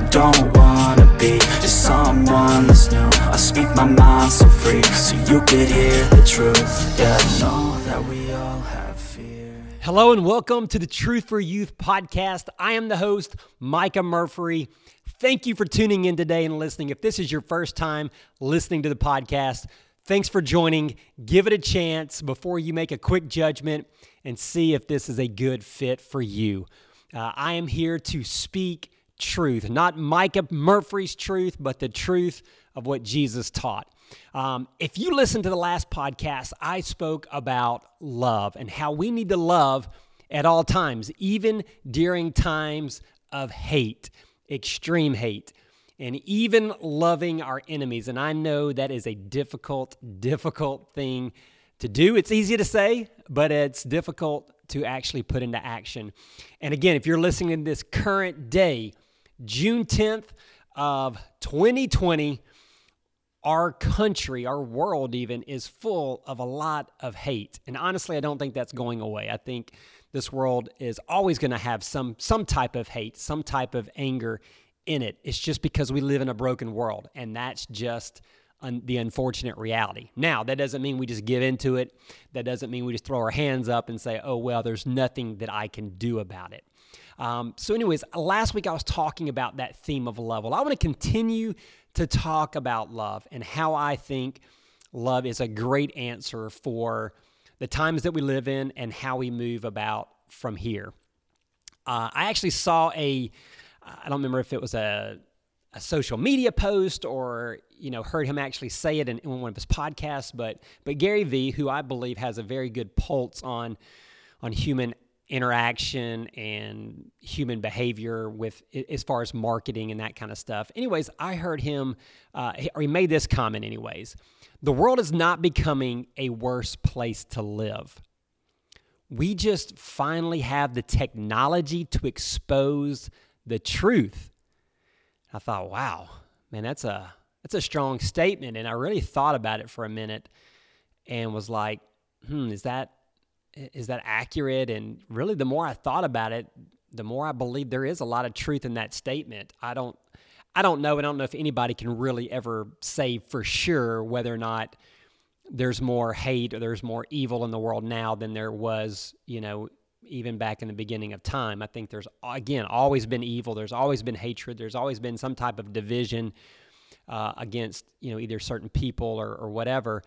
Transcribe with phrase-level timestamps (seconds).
[0.00, 5.14] I don't wanna be just someone that's new I speak my mind so free So
[5.30, 10.24] you could hear the truth Yeah, I know that we all have fear Hello and
[10.24, 12.48] welcome to the Truth for Youth podcast.
[12.58, 14.70] I am the host, Micah Murphy.
[15.18, 16.88] Thank you for tuning in today and listening.
[16.88, 18.10] If this is your first time
[18.40, 19.66] listening to the podcast,
[20.06, 20.94] thanks for joining.
[21.22, 23.86] Give it a chance before you make a quick judgment
[24.24, 26.64] and see if this is a good fit for you.
[27.12, 28.89] Uh, I am here to speak
[29.20, 32.42] truth, not Micah Murphy's truth, but the truth
[32.74, 33.88] of what Jesus taught.
[34.34, 39.10] Um, if you listen to the last podcast, I spoke about love and how we
[39.10, 39.88] need to love
[40.30, 44.10] at all times, even during times of hate,
[44.50, 45.52] extreme hate,
[45.98, 48.08] and even loving our enemies.
[48.08, 51.32] And I know that is a difficult, difficult thing
[51.78, 52.16] to do.
[52.16, 56.12] It's easy to say, but it's difficult to actually put into action.
[56.60, 58.92] And again, if you're listening in this current day,
[59.44, 60.28] June 10th
[60.76, 62.40] of 2020,
[63.42, 67.60] our country, our world even, is full of a lot of hate.
[67.66, 69.30] And honestly, I don't think that's going away.
[69.30, 69.72] I think
[70.12, 73.88] this world is always going to have some some type of hate, some type of
[73.96, 74.40] anger
[74.86, 75.18] in it.
[75.22, 78.20] It's just because we live in a broken world, and that's just
[78.60, 80.10] un- the unfortunate reality.
[80.16, 81.94] Now, that doesn't mean we just give into it.
[82.32, 85.36] That doesn't mean we just throw our hands up and say, "Oh well, there's nothing
[85.38, 86.64] that I can do about it."
[87.20, 90.42] Um, so, anyways, last week I was talking about that theme of love.
[90.42, 91.52] Well, I want to continue
[91.94, 94.40] to talk about love and how I think
[94.94, 97.12] love is a great answer for
[97.58, 100.94] the times that we live in and how we move about from here.
[101.86, 103.30] Uh, I actually saw a,
[103.82, 105.18] I don't remember if it was a,
[105.74, 109.50] a social media post or you know heard him actually say it in, in one
[109.50, 113.42] of his podcasts, but but Gary Vee, who I believe has a very good pulse
[113.42, 113.76] on
[114.42, 114.94] on human
[115.30, 120.70] interaction and human behavior with as far as marketing and that kind of stuff.
[120.74, 121.96] Anyways, I heard him,
[122.34, 124.16] uh, or he made this comment, anyways.
[124.62, 128.02] The world is not becoming a worse place to live.
[129.08, 133.08] We just finally have the technology to expose
[133.46, 134.32] the truth.
[135.32, 136.10] I thought, wow,
[136.50, 139.88] man, that's a that's a strong statement, and I really thought about it for a
[139.88, 140.28] minute,
[141.06, 141.80] and was like,
[142.26, 142.92] hmm, is that
[143.54, 144.70] is that accurate?
[144.70, 146.46] And really, the more I thought about it,
[146.92, 149.52] the more I believe there is a lot of truth in that statement.
[149.62, 149.96] I don't,
[150.54, 150.98] I don't know.
[150.98, 154.76] I don't know if anybody can really ever say for sure whether or not
[155.50, 159.40] there's more hate or there's more evil in the world now than there was, you
[159.40, 159.68] know,
[160.02, 161.62] even back in the beginning of time.
[161.62, 163.54] I think there's again always been evil.
[163.54, 164.58] There's always been hatred.
[164.58, 166.32] There's always been some type of division
[167.08, 170.02] uh, against, you know, either certain people or, or whatever.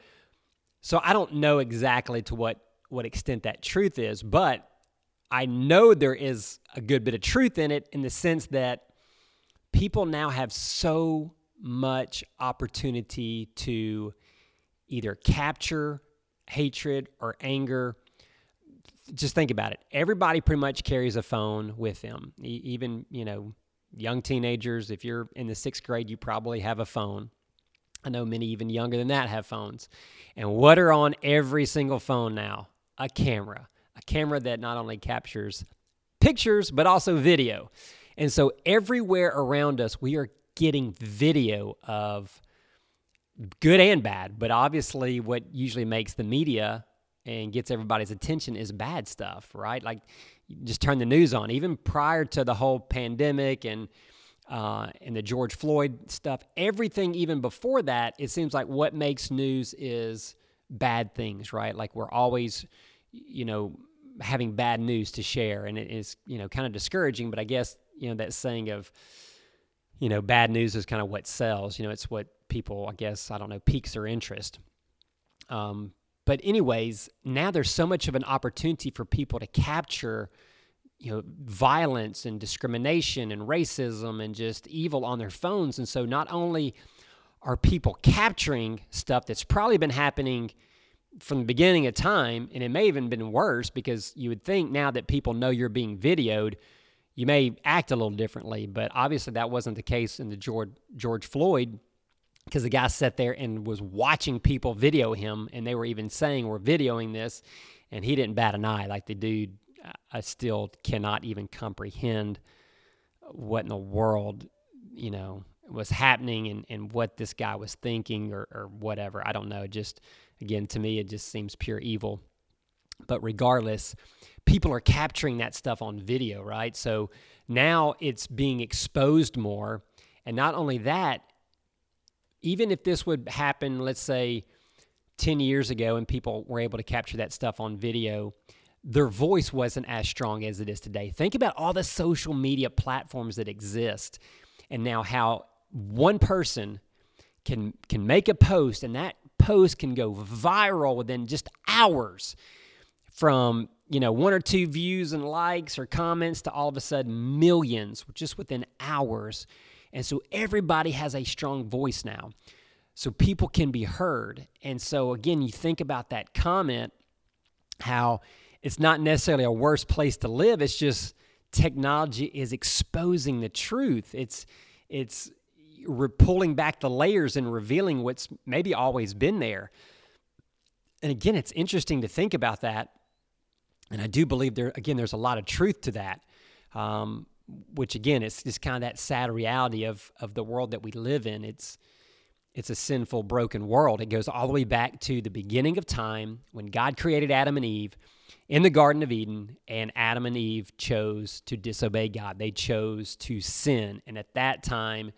[0.82, 2.60] So I don't know exactly to what
[2.94, 4.70] what extent that truth is, but
[5.32, 8.84] I know there is a good bit of truth in it in the sense that
[9.72, 14.14] people now have so much opportunity to
[14.88, 16.02] either capture
[16.50, 17.96] hatred or anger.
[19.14, 19.80] Just think about it.
[19.92, 22.34] Everybody pretty much carries a phone with them.
[22.42, 23.54] even, you know,
[23.96, 27.32] young teenagers, if you're in the sixth grade, you probably have a phone.
[28.04, 29.90] I know many even younger than that have phones.
[30.36, 32.68] And what are on every single phone now?
[32.98, 35.66] A camera, a camera that not only captures
[36.20, 37.72] pictures, but also video.
[38.18, 42.42] And so everywhere around us, we are getting video of
[43.60, 44.38] good and bad.
[44.40, 46.86] But obviously, what usually makes the media
[47.26, 49.82] and gets everybody's attention is bad stuff, right?
[49.82, 50.02] Like,
[50.64, 51.52] just turn the news on.
[51.52, 53.88] Even prior to the whole pandemic and
[54.50, 59.32] uh, and the George Floyd stuff, everything even before that, it seems like what makes
[59.32, 60.36] news is
[60.70, 61.76] bad things, right?
[61.76, 62.66] Like we're always,
[63.12, 63.78] you know,
[64.22, 67.30] having bad news to share, and it is, you know, kind of discouraging.
[67.30, 68.92] But I guess you know that saying of,
[70.00, 71.80] you know, bad news is kind of what sells.
[71.80, 74.60] You know, it's what people, I guess, I don't know, piques their interest.
[75.50, 75.94] Um,
[76.26, 80.30] but anyways, now there's so much of an opportunity for people to capture
[81.04, 86.06] you know violence and discrimination and racism and just evil on their phones and so
[86.06, 86.74] not only
[87.44, 90.52] are people capturing stuff that's probably been happening
[91.20, 94.72] from the beginning of time, and it may even been worse because you would think
[94.72, 96.56] now that people know you're being videoed,
[97.16, 98.66] you may act a little differently.
[98.66, 101.80] But obviously, that wasn't the case in the George George Floyd
[102.46, 106.10] because the guy sat there and was watching people video him, and they were even
[106.10, 107.42] saying we're videoing this,
[107.92, 108.88] and he didn't bat an eye.
[108.88, 109.58] Like the dude,
[110.12, 112.40] I still cannot even comprehend
[113.32, 114.48] what in the world,
[114.94, 115.44] you know,
[115.74, 119.28] was happening and, and what this guy was thinking or, or whatever.
[119.28, 119.66] I don't know.
[119.66, 120.00] Just
[120.40, 122.22] again, to me, it just seems pure evil.
[123.08, 123.96] But regardless,
[124.46, 126.76] people are capturing that stuff on video, right?
[126.76, 127.10] So
[127.48, 129.84] now it's being exposed more.
[130.26, 131.22] And not only that,
[132.42, 134.46] even if this would happen, let's say
[135.18, 138.34] 10 years ago, and people were able to capture that stuff on video,
[138.84, 141.10] their voice wasn't as strong as it is today.
[141.10, 144.20] Think about all the social media platforms that exist
[144.70, 146.80] and now how one person
[147.44, 152.36] can can make a post and that post can go viral within just hours
[153.12, 156.82] from you know one or two views and likes or comments to all of a
[156.82, 159.46] sudden millions just within hours.
[159.92, 162.32] And so everybody has a strong voice now.
[162.96, 164.48] So people can be heard.
[164.64, 166.94] And so again you think about that comment
[167.82, 168.22] how
[168.62, 170.62] it's not necessarily a worse place to live.
[170.62, 171.16] It's just
[171.52, 174.16] technology is exposing the truth.
[174.16, 174.46] It's
[174.88, 175.32] it's
[176.10, 179.72] pulling back the layers and revealing what's maybe always been there.
[181.02, 182.90] And again, it's interesting to think about that.
[183.92, 186.22] And I do believe there, again, there's a lot of truth to that.
[186.74, 187.28] Um,
[187.76, 190.92] which again, it's just kind of that sad reality of of the world that we
[190.92, 191.44] live in.
[191.44, 191.78] It's
[192.54, 194.00] it's a sinful, broken world.
[194.00, 197.58] It goes all the way back to the beginning of time when God created Adam
[197.58, 197.98] and Eve
[198.48, 202.38] in the Garden of Eden, and Adam and Eve chose to disobey God.
[202.38, 205.12] They chose to sin, and at that time,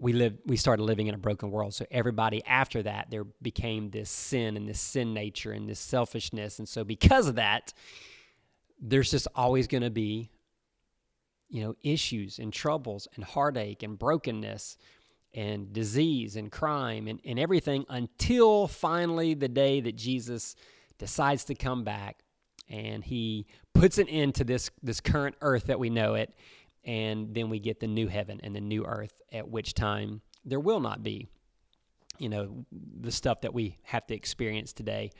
[0.00, 1.74] we lived we started living in a broken world.
[1.74, 6.58] So everybody after that there became this sin and this sin nature and this selfishness.
[6.58, 7.72] And so because of that
[8.80, 10.30] there's just always going to be
[11.50, 14.76] you know issues and troubles and heartache and brokenness
[15.34, 20.54] and disease and crime and, and everything until finally the day that jesus
[20.98, 22.20] decides to come back
[22.68, 26.32] and he puts an end to this this current earth that we know it
[26.84, 30.60] and then we get the new heaven and the new earth, at which time there
[30.60, 31.28] will not be,
[32.18, 32.64] you know,
[33.00, 35.10] the stuff that we have to experience today.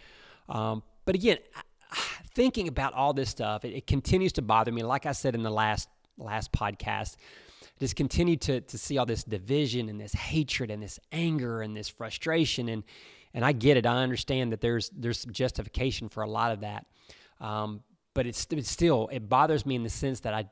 [0.48, 1.38] Um, but again,
[2.34, 4.82] thinking about all this stuff, it, it, continues to bother me.
[4.82, 7.16] Like I said in the last last podcast,
[7.78, 11.76] just continue to to see all this division and this hatred and this anger and
[11.76, 12.84] this frustration and
[13.32, 13.86] and I get it.
[13.86, 16.86] I understand that there's there's some justification for a lot of that.
[17.40, 17.82] Um,
[18.12, 20.46] but it's, it's still it bothers me in the sense that I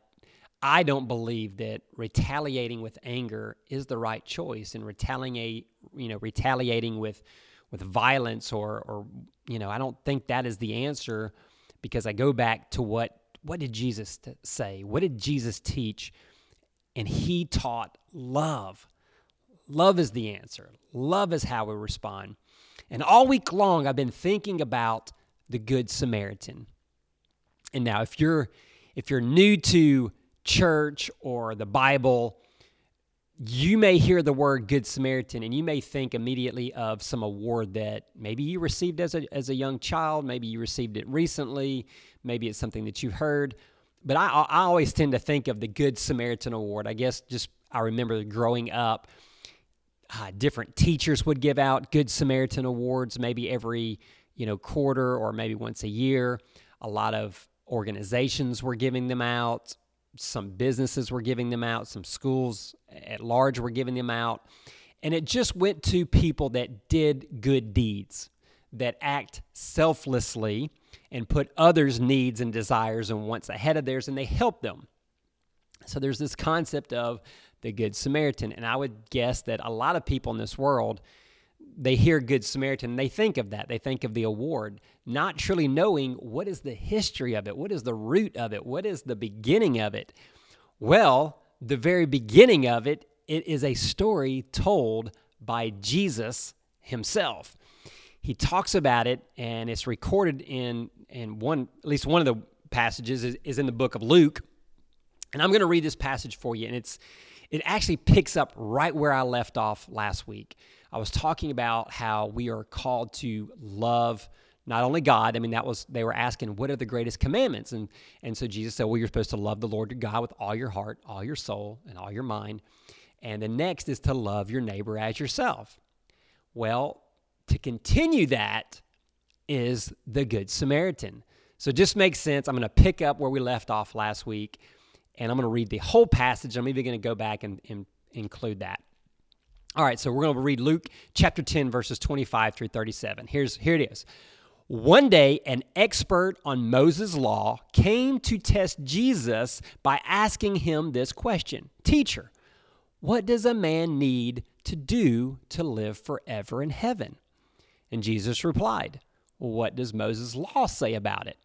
[0.63, 6.19] I don't believe that retaliating with anger is the right choice and retaliate, you know,
[6.21, 7.23] retaliating with
[7.71, 9.07] with violence or or
[9.49, 11.33] you know, I don't think that is the answer
[11.81, 14.83] because I go back to what what did Jesus say?
[14.83, 16.13] What did Jesus teach?
[16.97, 18.89] And he taught love.
[19.69, 20.71] Love is the answer.
[20.93, 22.35] Love is how we respond.
[22.91, 25.13] And all week long I've been thinking about
[25.49, 26.67] the good Samaritan.
[27.73, 28.49] And now if you're
[28.97, 30.11] if you're new to
[30.49, 32.39] church or the Bible,
[33.47, 37.75] you may hear the word Good Samaritan and you may think immediately of some award
[37.75, 41.87] that maybe you received as a, as a young child, maybe you received it recently,
[42.25, 43.55] maybe it's something that you heard.
[44.05, 46.87] But I, I always tend to think of the Good Samaritan Award.
[46.87, 49.07] I guess just I remember growing up,
[50.19, 54.01] uh, different teachers would give out Good Samaritan Awards maybe every
[54.35, 56.41] you know quarter or maybe once a year.
[56.81, 59.77] A lot of organizations were giving them out
[60.21, 64.47] some businesses were giving them out, some schools at large were giving them out.
[65.03, 68.31] And it just went to people that did good deeds,
[68.73, 70.71] that act selflessly
[71.11, 74.89] and put others' needs and desires and wants ahead of theirs, and they help them.
[75.87, 77.21] So there's this concept of
[77.63, 78.53] the Good Samaritan.
[78.53, 81.01] And I would guess that a lot of people in this world
[81.81, 83.69] they hear Good Samaritan, they think of that.
[83.69, 87.71] They think of the award, not truly knowing what is the history of it, what
[87.71, 90.13] is the root of it, what is the beginning of it.
[90.81, 97.57] Well, the very beginning of it, it is a story told by Jesus himself.
[98.21, 102.43] He talks about it, and it's recorded in in one at least one of the
[102.71, 104.41] passages is, is in the book of Luke.
[105.33, 106.99] And I'm going to read this passage for you, and it's
[107.51, 110.57] it actually picks up right where I left off last week.
[110.93, 114.29] I was talking about how we are called to love
[114.69, 117.73] not only God, I mean, that was, they were asking, what are the greatest commandments?
[117.73, 117.89] And,
[118.23, 120.55] and so Jesus said, well, you're supposed to love the Lord your God with all
[120.55, 122.61] your heart, all your soul, and all your mind.
[123.23, 125.81] And the next is to love your neighbor as yourself.
[126.53, 127.01] Well,
[127.47, 128.83] to continue that
[129.49, 131.25] is the Good Samaritan.
[131.57, 132.47] So it just makes sense.
[132.47, 134.61] I'm going to pick up where we left off last week,
[135.19, 136.57] and I'm going to read the whole passage.
[136.57, 138.81] I'm even going to go back and, and include that.
[139.77, 143.27] All right, so we're going to read Luke chapter 10, verses 25 through 37.
[143.27, 144.07] Here's, here it is.
[144.67, 151.13] One day, an expert on Moses' law came to test Jesus by asking him this
[151.13, 152.31] question Teacher,
[153.01, 157.17] what does a man need to do to live forever in heaven?
[157.91, 159.01] And Jesus replied,
[159.39, 161.39] What does Moses' law say about it?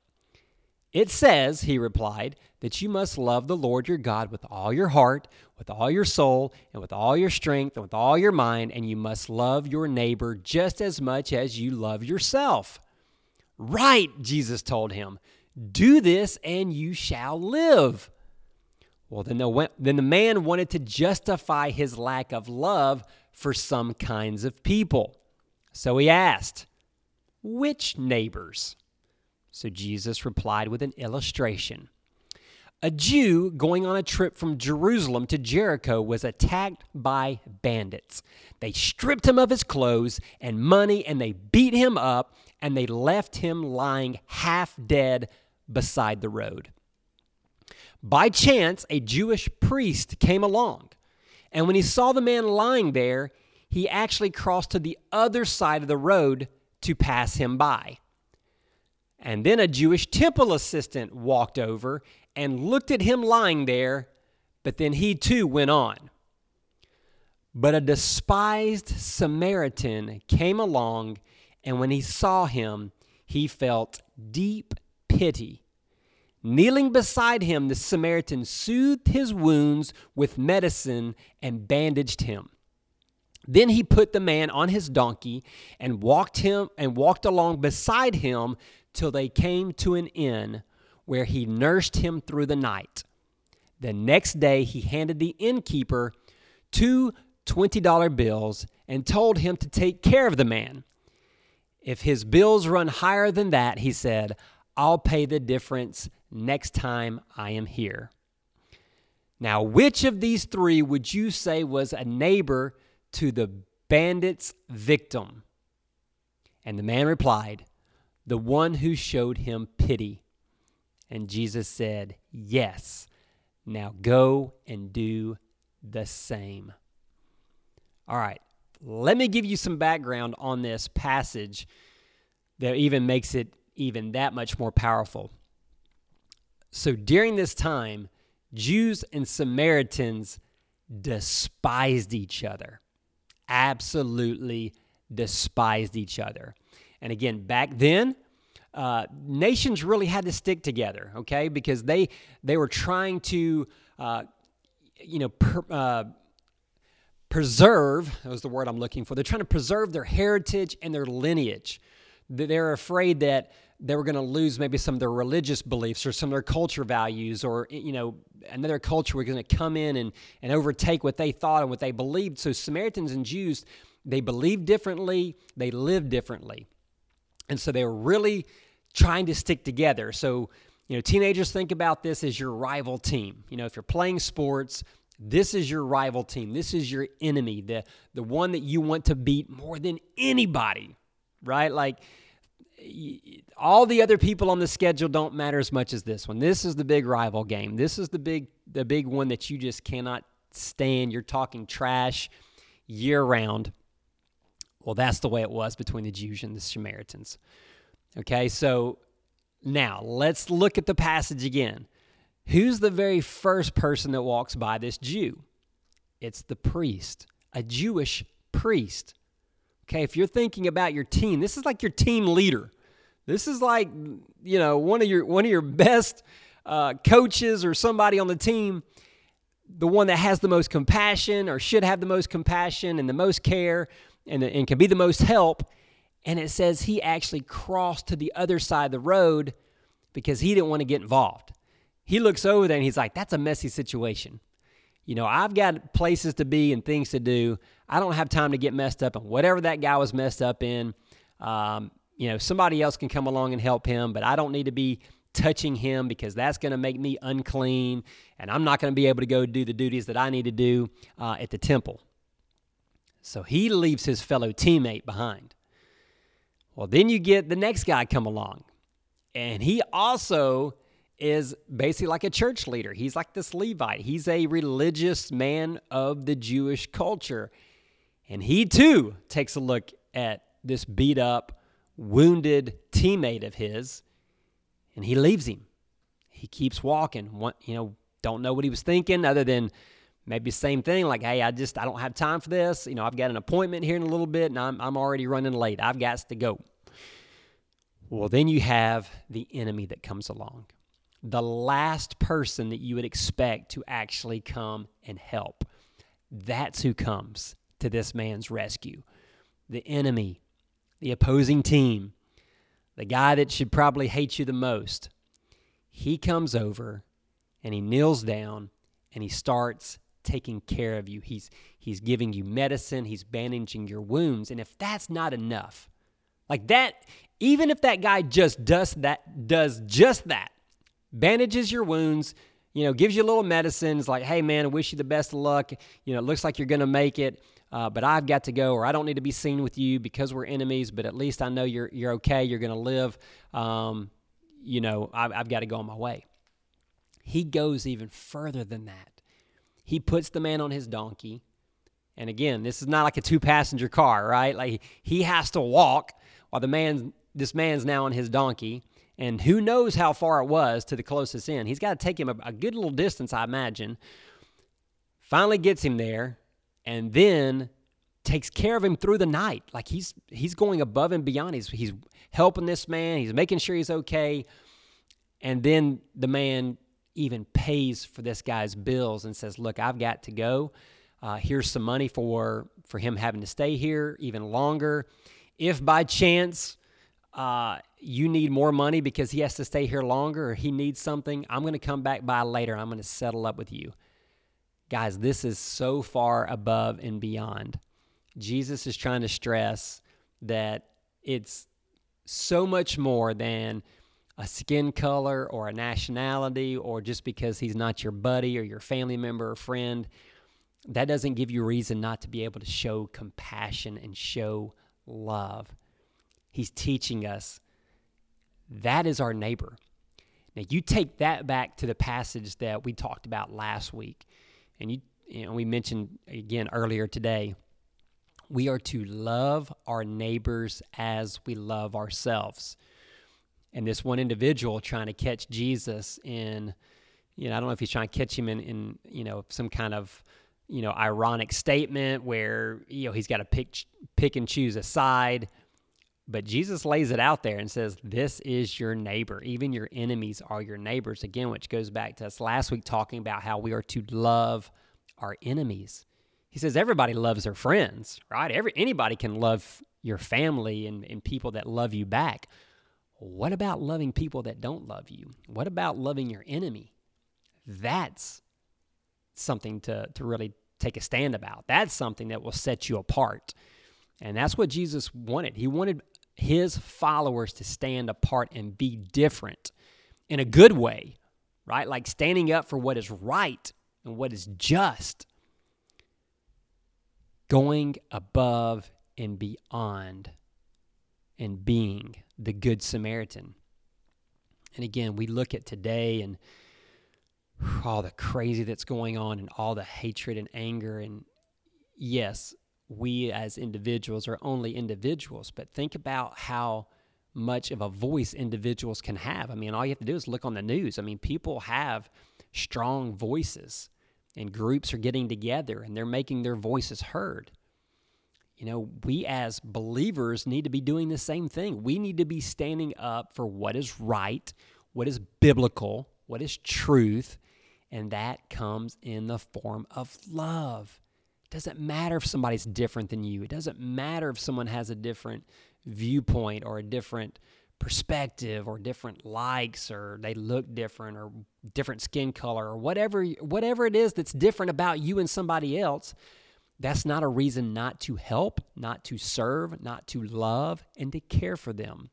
[0.94, 4.88] It says, he replied, that you must love the Lord your God with all your
[4.88, 8.72] heart, with all your soul, and with all your strength, and with all your mind,
[8.72, 12.80] and you must love your neighbor just as much as you love yourself.
[13.58, 15.20] Right, Jesus told him.
[15.72, 18.10] Do this and you shall live.
[19.10, 23.94] Well, then the, then the man wanted to justify his lack of love for some
[23.94, 25.18] kinds of people.
[25.74, 26.66] So he asked,
[27.42, 28.76] Which neighbors?
[29.54, 31.90] So Jesus replied with an illustration.
[32.82, 38.24] A Jew going on a trip from Jerusalem to Jericho was attacked by bandits.
[38.62, 42.88] They stripped him of his clothes and money and they beat him up and they
[42.88, 45.30] left him lying half dead
[45.72, 46.72] beside the road.
[48.02, 50.90] By chance, a Jewish priest came along,
[51.52, 53.32] and when he saw the man lying there,
[53.70, 56.48] he actually crossed to the other side of the road
[56.82, 58.00] to pass him by.
[59.26, 62.04] And then a Jewish temple assistant walked over
[62.36, 64.10] and looked at him lying there,
[64.64, 66.10] but then he too went on.
[67.56, 71.20] But a despised Samaritan came along,
[71.64, 72.92] and when he saw him,
[73.26, 74.02] he felt
[74.32, 74.74] deep
[75.08, 75.64] pity.
[76.44, 82.50] Kneeling beside him, the Samaritan soothed his wounds with medicine and bandaged him.
[83.48, 85.44] Then he put the man on his donkey
[85.80, 88.58] and walked him and walked along beside him
[88.94, 90.64] till they came to an inn
[91.06, 93.04] where he nursed him through the night.
[93.80, 96.14] The next day he handed the innkeeper
[96.72, 97.14] two
[97.46, 100.84] $20 bills and told him to take care of the man.
[101.82, 104.38] If his bills run higher than that, he said,
[104.78, 108.10] I'll pay the difference next time I am here.
[109.40, 112.76] Now, which of these three would you say was a neighbor
[113.14, 113.50] to the
[113.90, 115.44] bandit's victim?
[116.66, 117.66] And the man replied,
[118.26, 120.24] the one who showed him pity.
[121.10, 123.08] And Jesus said, Yes,
[123.66, 125.38] now go and do
[125.82, 126.74] the same.
[128.08, 128.42] All right,
[128.82, 131.68] let me give you some background on this passage
[132.60, 135.32] that even makes it even that much more powerful.
[136.72, 138.10] So during this time,
[138.54, 140.40] Jews and Samaritans
[141.02, 142.82] despised each other.
[143.48, 144.74] Absolutely
[145.14, 146.56] despised each other.
[147.04, 148.16] And again, back then,
[148.74, 152.08] uh, nations really had to stick together, okay, because they
[152.44, 153.68] they were trying to,
[154.00, 154.24] uh,
[155.00, 156.06] you know, per, uh,
[157.28, 158.10] preserve.
[158.24, 159.16] That was the word I'm looking for.
[159.16, 161.82] They're trying to preserve their heritage and their lineage.
[162.30, 166.14] They're afraid that they were going to lose maybe some of their religious beliefs or
[166.14, 168.16] some of their culture values, or you know,
[168.50, 171.82] another culture was going to come in and and overtake what they thought and what
[171.82, 172.40] they believed.
[172.40, 173.66] So Samaritans and Jews,
[174.06, 176.70] they believed differently, they lived differently.
[177.50, 178.46] And so they were really
[178.94, 180.12] trying to stick together.
[180.12, 180.50] So,
[180.88, 183.44] you know, teenagers think about this as your rival team.
[183.50, 184.84] You know, if you're playing sports,
[185.20, 186.54] this is your rival team.
[186.54, 187.84] This is your enemy, the
[188.14, 190.96] the one that you want to beat more than anybody,
[191.44, 191.72] right?
[191.72, 192.00] Like
[193.58, 196.40] all the other people on the schedule don't matter as much as this one.
[196.40, 197.76] This is the big rival game.
[197.76, 201.14] This is the big the big one that you just cannot stand.
[201.14, 202.30] You're talking trash
[202.88, 203.72] year round.
[204.84, 207.38] Well, that's the way it was between the Jews and the Samaritans.
[208.18, 209.00] Okay, so
[209.64, 211.88] now let's look at the passage again.
[212.48, 215.44] Who's the very first person that walks by this Jew?
[216.20, 219.14] It's the priest, a Jewish priest.
[219.86, 222.72] Okay, if you're thinking about your team, this is like your team leader.
[223.26, 223.90] This is like,
[224.44, 226.24] you know, one of your one of your best
[226.66, 228.84] uh, coaches or somebody on the team,
[229.68, 233.14] the one that has the most compassion or should have the most compassion and the
[233.14, 233.88] most care
[234.28, 235.64] and, and can be the most help.
[236.26, 239.54] And it says he actually crossed to the other side of the road
[240.14, 241.52] because he didn't want to get involved.
[242.06, 244.40] He looks over there and he's like, that's a messy situation.
[245.06, 247.60] You know, I've got places to be and things to do.
[247.90, 250.64] I don't have time to get messed up in whatever that guy was messed up
[250.64, 250.94] in.
[251.40, 254.66] Um, you know, somebody else can come along and help him, but I don't need
[254.66, 255.02] to be
[255.34, 258.04] touching him because that's going to make me unclean
[258.40, 260.46] and I'm not going to be able to go do the duties that I need
[260.46, 262.02] to do uh, at the temple.
[263.26, 265.56] So he leaves his fellow teammate behind.
[266.76, 268.66] Well, then you get the next guy come along,
[269.34, 270.76] and he also
[271.18, 272.92] is basically like a church leader.
[272.92, 274.02] He's like this Levite.
[274.02, 277.50] He's a religious man of the Jewish culture.
[278.28, 281.62] And he too takes a look at this beat up,
[281.96, 284.04] wounded teammate of his,
[284.98, 285.62] and he leaves him.
[286.30, 287.30] He keeps walking.
[287.62, 289.72] You know, don't know what he was thinking other than
[290.26, 293.06] maybe same thing like hey i just i don't have time for this you know
[293.06, 295.82] i've got an appointment here in a little bit and i'm, I'm already running late
[295.82, 296.60] i've got to go
[298.10, 300.66] well then you have the enemy that comes along
[301.24, 305.64] the last person that you would expect to actually come and help.
[306.30, 309.04] That's who comes to this man's rescue.
[309.70, 310.42] The enemy,
[311.00, 312.14] the opposing team,
[312.98, 315.10] the guy that should probably hate you the most.
[315.90, 317.04] He comes over
[317.64, 318.70] and he kneels down
[319.14, 321.22] and he starts taking care of you.
[321.22, 324.52] He's he's giving you medicine, he's bandaging your wounds.
[324.52, 325.90] And if that's not enough,
[326.50, 326.96] like that
[327.40, 330.52] even if that guy just does that does just that,
[331.12, 332.36] bandages your wounds,
[332.74, 335.04] you know, gives you a little medicine, it's like, "Hey man, I wish you the
[335.04, 335.72] best of luck.
[336.06, 338.52] You know, it looks like you're going to make it." Uh, but I've got to
[338.52, 340.92] go, or I don't need to be seen with you because we're enemies.
[340.92, 342.44] But at least I know you're you're okay.
[342.44, 343.18] You're going to live.
[343.54, 344.12] Um,
[344.64, 346.26] you know, I've, I've got to go on my way.
[347.24, 349.13] He goes even further than that.
[349.84, 351.42] He puts the man on his donkey.
[352.16, 354.56] And again, this is not like a two passenger car, right?
[354.56, 356.14] Like he has to walk
[356.50, 358.84] while the man, this man's now on his donkey.
[359.18, 361.68] And who knows how far it was to the closest inn.
[361.68, 363.98] He's got to take him a, a good little distance, I imagine.
[365.20, 366.38] Finally gets him there
[366.86, 367.70] and then
[368.24, 369.64] takes care of him through the night.
[369.74, 371.56] Like he's he's going above and beyond.
[371.56, 371.94] He's he's
[372.32, 373.20] helping this man.
[373.20, 374.46] He's making sure he's okay.
[375.42, 376.78] And then the man
[377.16, 380.72] even pays for this guy's bills and says, "Look, I've got to go.
[381.22, 385.06] Uh, here's some money for for him having to stay here even longer.
[385.58, 386.78] If by chance
[387.34, 391.00] uh, you need more money because he has to stay here longer or he needs
[391.00, 392.76] something, I'm going to come back by later.
[392.76, 393.94] I'm going to settle up with you."
[394.90, 397.80] Guys, this is so far above and beyond.
[398.38, 400.02] Jesus is trying to stress
[400.42, 400.90] that
[401.24, 401.68] it's
[402.26, 403.84] so much more than
[404.38, 408.80] a skin color or a nationality or just because he's not your buddy or your
[408.80, 410.08] family member or friend,
[410.88, 414.74] that doesn't give you reason not to be able to show compassion and show
[415.06, 415.68] love.
[416.50, 417.60] He's teaching us
[418.70, 419.76] that is our neighbor.
[420.56, 424.26] Now, you take that back to the passage that we talked about last week,
[424.80, 427.56] and you, you know, we mentioned again earlier today.
[428.50, 432.78] We are to love our neighbors as we love ourselves
[433.74, 436.74] and this one individual trying to catch Jesus in,
[437.36, 439.46] you know, I don't know if he's trying to catch him in, in you know,
[439.50, 440.24] some kind of,
[440.68, 444.84] you know, ironic statement where, you know, he's got to pick, pick and choose a
[444.84, 445.50] side.
[446.28, 449.42] But Jesus lays it out there and says, This is your neighbor.
[449.42, 451.24] Even your enemies are your neighbors.
[451.24, 454.72] Again, which goes back to us last week talking about how we are to love
[455.18, 456.06] our enemies.
[456.50, 458.52] He says everybody loves their friends, right?
[458.52, 462.48] Every anybody can love your family and, and people that love you back.
[463.24, 465.32] What about loving people that don't love you?
[465.48, 466.94] What about loving your enemy?
[467.66, 468.42] That's
[469.34, 471.66] something to, to really take a stand about.
[471.68, 473.54] That's something that will set you apart.
[474.22, 475.56] And that's what Jesus wanted.
[475.56, 476.02] He wanted
[476.36, 479.72] his followers to stand apart and be different
[480.30, 481.18] in a good way,
[481.66, 481.88] right?
[481.88, 483.72] Like standing up for what is right
[484.04, 485.26] and what is just,
[487.50, 490.32] going above and beyond
[491.38, 493.56] and being the Good Samaritan.
[494.76, 496.38] And again, we look at today and
[497.86, 501.00] all the crazy that's going on and all the hatred and anger.
[501.00, 501.26] And
[501.96, 502.54] yes,
[502.90, 506.88] we as individuals are only individuals, but think about how
[507.34, 509.50] much of a voice individuals can have.
[509.50, 511.00] I mean, all you have to do is look on the news.
[511.00, 512.10] I mean, people have
[512.52, 513.90] strong voices,
[514.36, 517.52] and groups are getting together and they're making their voices heard
[518.64, 521.84] you know, we as believers need to be doing the same thing.
[521.84, 524.54] We need to be standing up for what is right,
[524.94, 527.38] what is biblical, what is truth,
[527.92, 531.02] and that comes in the form of love.
[531.44, 533.44] It doesn't matter if somebody's different than you.
[533.44, 535.44] It doesn't matter if someone has a different
[535.86, 537.40] viewpoint or a different
[537.80, 541.32] perspective or different likes or they look different or
[541.74, 546.16] different skin color or whatever whatever it is that's different about you and somebody else
[546.84, 551.22] that's not a reason not to help, not to serve, not to love, and to
[551.22, 552.10] care for them.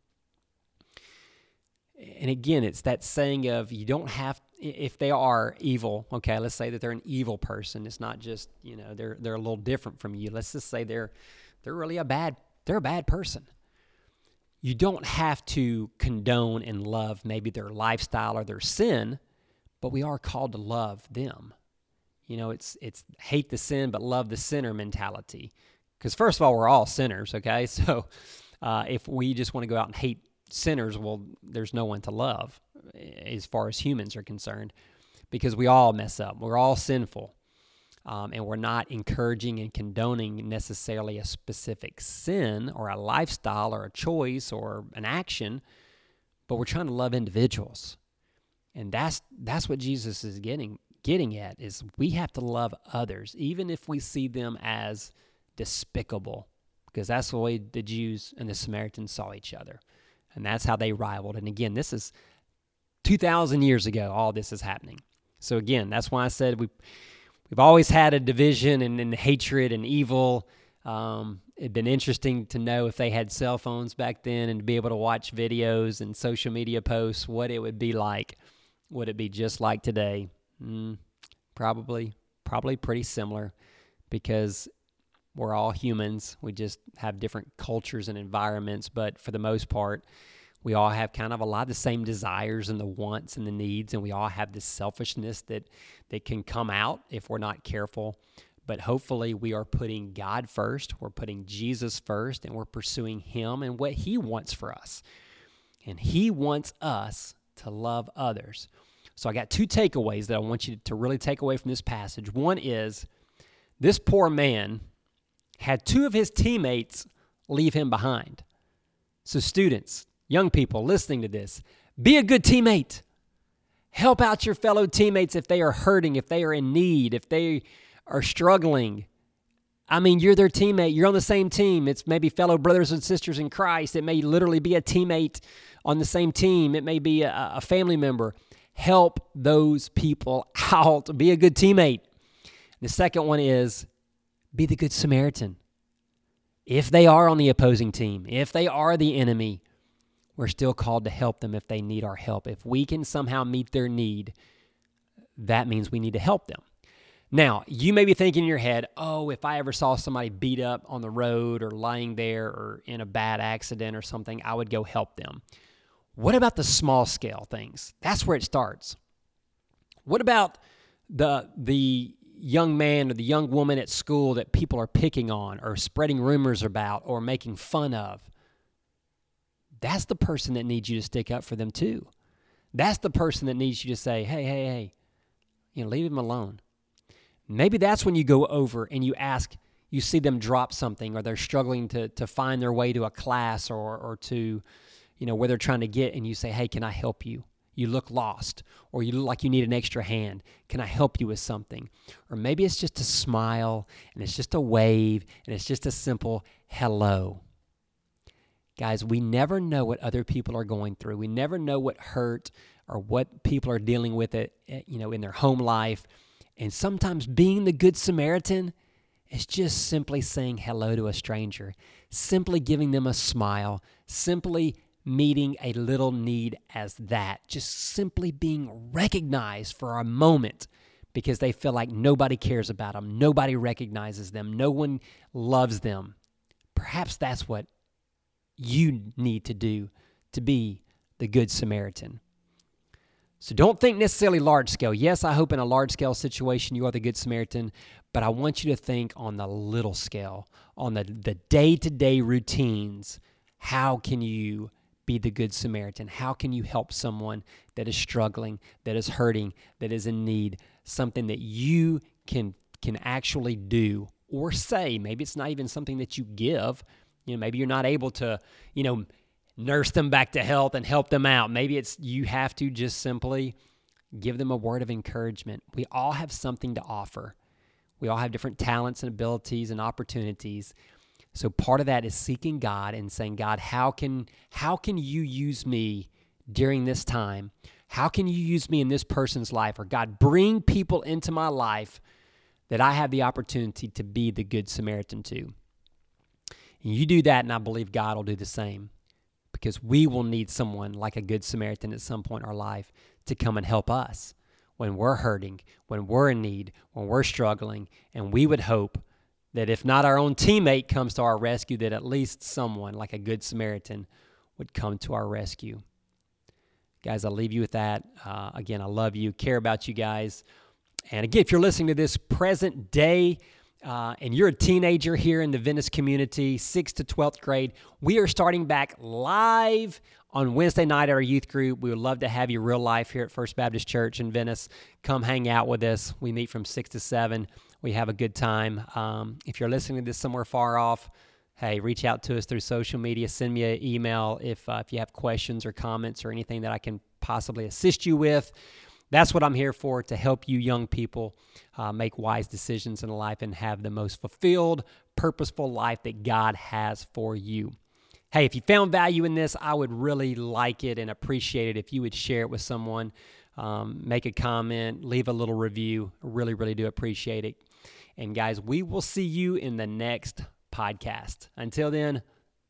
[2.20, 6.54] And again, it's that saying of you don't have if they are evil, okay, let's
[6.54, 7.84] say that they're an evil person.
[7.84, 10.30] It's not just, you know, they're they're a little different from you.
[10.30, 11.10] Let's just say they're
[11.64, 13.48] they're really a bad they're a bad person.
[14.62, 19.18] You don't have to condone and love maybe their lifestyle or their sin,
[19.80, 21.54] but we are called to love them.
[22.30, 25.52] You know, it's it's hate the sin but love the sinner mentality.
[25.98, 27.34] Because first of all, we're all sinners.
[27.34, 28.06] Okay, so
[28.62, 32.02] uh, if we just want to go out and hate sinners, well, there's no one
[32.02, 32.60] to love
[33.26, 34.72] as far as humans are concerned,
[35.30, 36.38] because we all mess up.
[36.38, 37.34] We're all sinful.
[38.06, 43.84] Um, and we're not encouraging and condoning necessarily a specific sin or a lifestyle or
[43.84, 45.60] a choice or an action,
[46.48, 47.98] but we're trying to love individuals.
[48.74, 53.34] And that's that's what Jesus is getting getting at is we have to love others
[53.36, 55.12] even if we see them as
[55.56, 56.48] despicable
[56.92, 59.80] because that's the way the Jews and the Samaritans saw each other.
[60.34, 61.36] And that's how they rivaled.
[61.36, 62.12] And again, this is
[63.04, 65.00] 2000 years ago all this is happening.
[65.38, 66.68] So again, that's why I said we
[67.48, 70.48] we've always had a division and, and hatred and evil.
[70.84, 74.64] Um, it'd been interesting to know if they had cell phones back then and to
[74.64, 78.38] be able to watch videos and social media posts, what it would be like.
[78.90, 80.28] Would it be just like today?
[80.62, 80.98] Mm,
[81.54, 83.52] probably, probably pretty similar
[84.10, 84.68] because
[85.34, 86.36] we're all humans.
[86.40, 90.04] We just have different cultures and environments, but for the most part,
[90.62, 93.46] we all have kind of a lot of the same desires and the wants and
[93.46, 95.68] the needs, and we all have this selfishness that
[96.10, 98.18] that can come out if we're not careful.
[98.66, 103.62] But hopefully, we are putting God first, we're putting Jesus first, and we're pursuing Him
[103.62, 105.02] and what He wants for us.
[105.86, 108.68] And He wants us to love others.
[109.14, 111.82] So I got two takeaways that I want you to really take away from this
[111.82, 112.32] passage.
[112.32, 113.06] One is
[113.78, 114.80] this poor man
[115.58, 117.06] had two of his teammates
[117.48, 118.42] leave him behind.
[119.24, 121.62] So, students, young people listening to this,
[122.00, 123.02] be a good teammate.
[123.90, 127.28] Help out your fellow teammates if they are hurting, if they are in need, if
[127.28, 127.62] they
[128.06, 129.04] are struggling.
[129.88, 130.94] I mean, you're their teammate.
[130.94, 131.88] You're on the same team.
[131.88, 133.96] It's maybe fellow brothers and sisters in Christ.
[133.96, 135.40] It may literally be a teammate
[135.84, 136.74] on the same team.
[136.74, 138.34] It may be a, a family member
[138.80, 141.16] help those people out.
[141.16, 142.00] Be a good teammate.
[142.80, 143.86] The second one is
[144.54, 145.56] be the good Samaritan.
[146.64, 149.62] If they are on the opposing team, if they are the enemy,
[150.36, 152.46] we're still called to help them if they need our help.
[152.46, 154.32] If we can somehow meet their need,
[155.36, 156.62] that means we need to help them.
[157.30, 160.60] Now, you may be thinking in your head, oh, if I ever saw somebody beat
[160.60, 164.54] up on the road or lying there or in a bad accident or something, I
[164.54, 165.42] would go help them.
[166.14, 167.94] What about the small scale things?
[168.00, 168.96] That's where it starts.
[170.04, 170.58] What about
[171.08, 175.60] the the young man or the young woman at school that people are picking on
[175.60, 178.20] or spreading rumors about or making fun of?
[179.80, 182.06] That's the person that needs you to stick up for them too.
[182.74, 184.94] That's the person that needs you to say, "Hey, hey, hey,
[185.74, 186.60] you know, leave him alone."
[187.48, 189.56] Maybe that's when you go over and you ask,
[189.90, 193.10] you see them drop something or they're struggling to to find their way to a
[193.10, 194.62] class or or to
[195.20, 197.44] you know, where they're trying to get, and you say, Hey, can I help you?
[197.76, 200.42] You look lost, or you look like you need an extra hand.
[200.68, 201.88] Can I help you with something?
[202.28, 205.92] Or maybe it's just a smile, and it's just a wave, and it's just a
[205.92, 207.42] simple hello.
[208.78, 211.18] Guys, we never know what other people are going through.
[211.18, 212.50] We never know what hurt
[212.88, 216.02] or what people are dealing with it, eh, you know, in their home life.
[216.56, 218.72] And sometimes being the good Samaritan
[219.30, 221.74] is just simply saying hello to a stranger,
[222.10, 224.76] simply giving them a smile, simply
[225.10, 230.66] meeting a little need as that, just simply being recognized for a moment
[231.12, 235.00] because they feel like nobody cares about them, nobody recognizes them, no one
[235.34, 236.14] loves them.
[236.74, 237.66] Perhaps that's what
[238.56, 239.90] you need to do
[240.32, 240.82] to be
[241.18, 242.20] the Good Samaritan.
[243.40, 244.94] So don't think necessarily large scale.
[244.94, 247.72] Yes, I hope in a large scale situation you are the Good Samaritan,
[248.12, 250.46] but I want you to think on the little scale,
[250.76, 253.18] on the day to day routines.
[253.58, 254.70] How can you
[255.10, 256.06] be the Good Samaritan?
[256.06, 257.42] How can you help someone
[257.74, 260.60] that is struggling, that is hurting, that is in need?
[260.84, 264.98] Something that you can can actually do or say.
[264.98, 266.84] Maybe it's not even something that you give.
[267.24, 268.38] You know, maybe you're not able to,
[268.72, 269.04] you know,
[269.56, 271.50] nurse them back to health and help them out.
[271.50, 273.56] Maybe it's you have to just simply
[274.18, 275.64] give them a word of encouragement.
[275.74, 277.34] We all have something to offer.
[277.98, 280.72] We all have different talents and abilities and opportunities.
[281.32, 285.22] So part of that is seeking God and saying, God, how can how can you
[285.22, 286.08] use me
[286.50, 287.52] during this time?
[287.88, 289.78] How can you use me in this person's life?
[289.78, 292.00] Or God, bring people into my life
[292.68, 295.52] that I have the opportunity to be the good Samaritan to.
[296.82, 298.90] And you do that, and I believe God will do the same
[299.52, 302.92] because we will need someone like a good Samaritan at some point in our life
[303.26, 304.34] to come and help us
[304.76, 307.88] when we're hurting, when we're in need, when we're struggling.
[308.14, 308.98] And we would hope
[309.54, 313.12] that if not our own teammate comes to our rescue, that at least someone like
[313.12, 314.06] a good Samaritan
[314.58, 315.80] would come to our rescue.
[317.02, 318.04] Guys, I'll leave you with that.
[318.24, 320.44] Uh, again, I love you, care about you guys.
[321.10, 323.38] And again, if you're listening to this present day,
[323.84, 328.18] uh, and you're a teenager here in the Venice community, 6th to 12th grade, we
[328.18, 330.00] are starting back live
[330.32, 331.80] on Wednesday night at our youth group.
[331.80, 334.68] We would love to have you real life here at First Baptist Church in Venice.
[335.02, 336.14] Come hang out with us.
[336.20, 337.46] We meet from 6 to 7
[337.82, 338.84] we have a good time.
[338.94, 341.10] Um, if you're listening to this somewhere far off,
[341.54, 343.28] hey, reach out to us through social media.
[343.28, 346.72] Send me an email if uh, if you have questions or comments or anything that
[346.72, 348.52] I can possibly assist you with.
[349.10, 351.36] That's what I'm here for to help you young people
[351.76, 354.84] uh, make wise decisions in life and have the most fulfilled,
[355.16, 357.72] purposeful life that God has for you.
[358.32, 361.80] Hey, if you found value in this, I would really like it and appreciate it
[361.80, 363.12] if you would share it with someone,
[363.56, 366.12] um, make a comment, leave a little review.
[366.22, 367.56] Really, really do appreciate it.
[368.16, 371.48] And guys, we will see you in the next podcast.
[371.56, 372.22] Until then,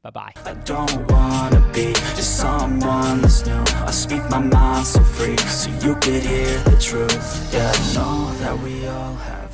[0.02, 0.32] bye bye.
[0.46, 3.64] I don't wanna be just someone that's new.
[3.86, 7.52] I speak my mind so free, so you could hear the truth.
[7.52, 9.52] Yeah, I know that we all have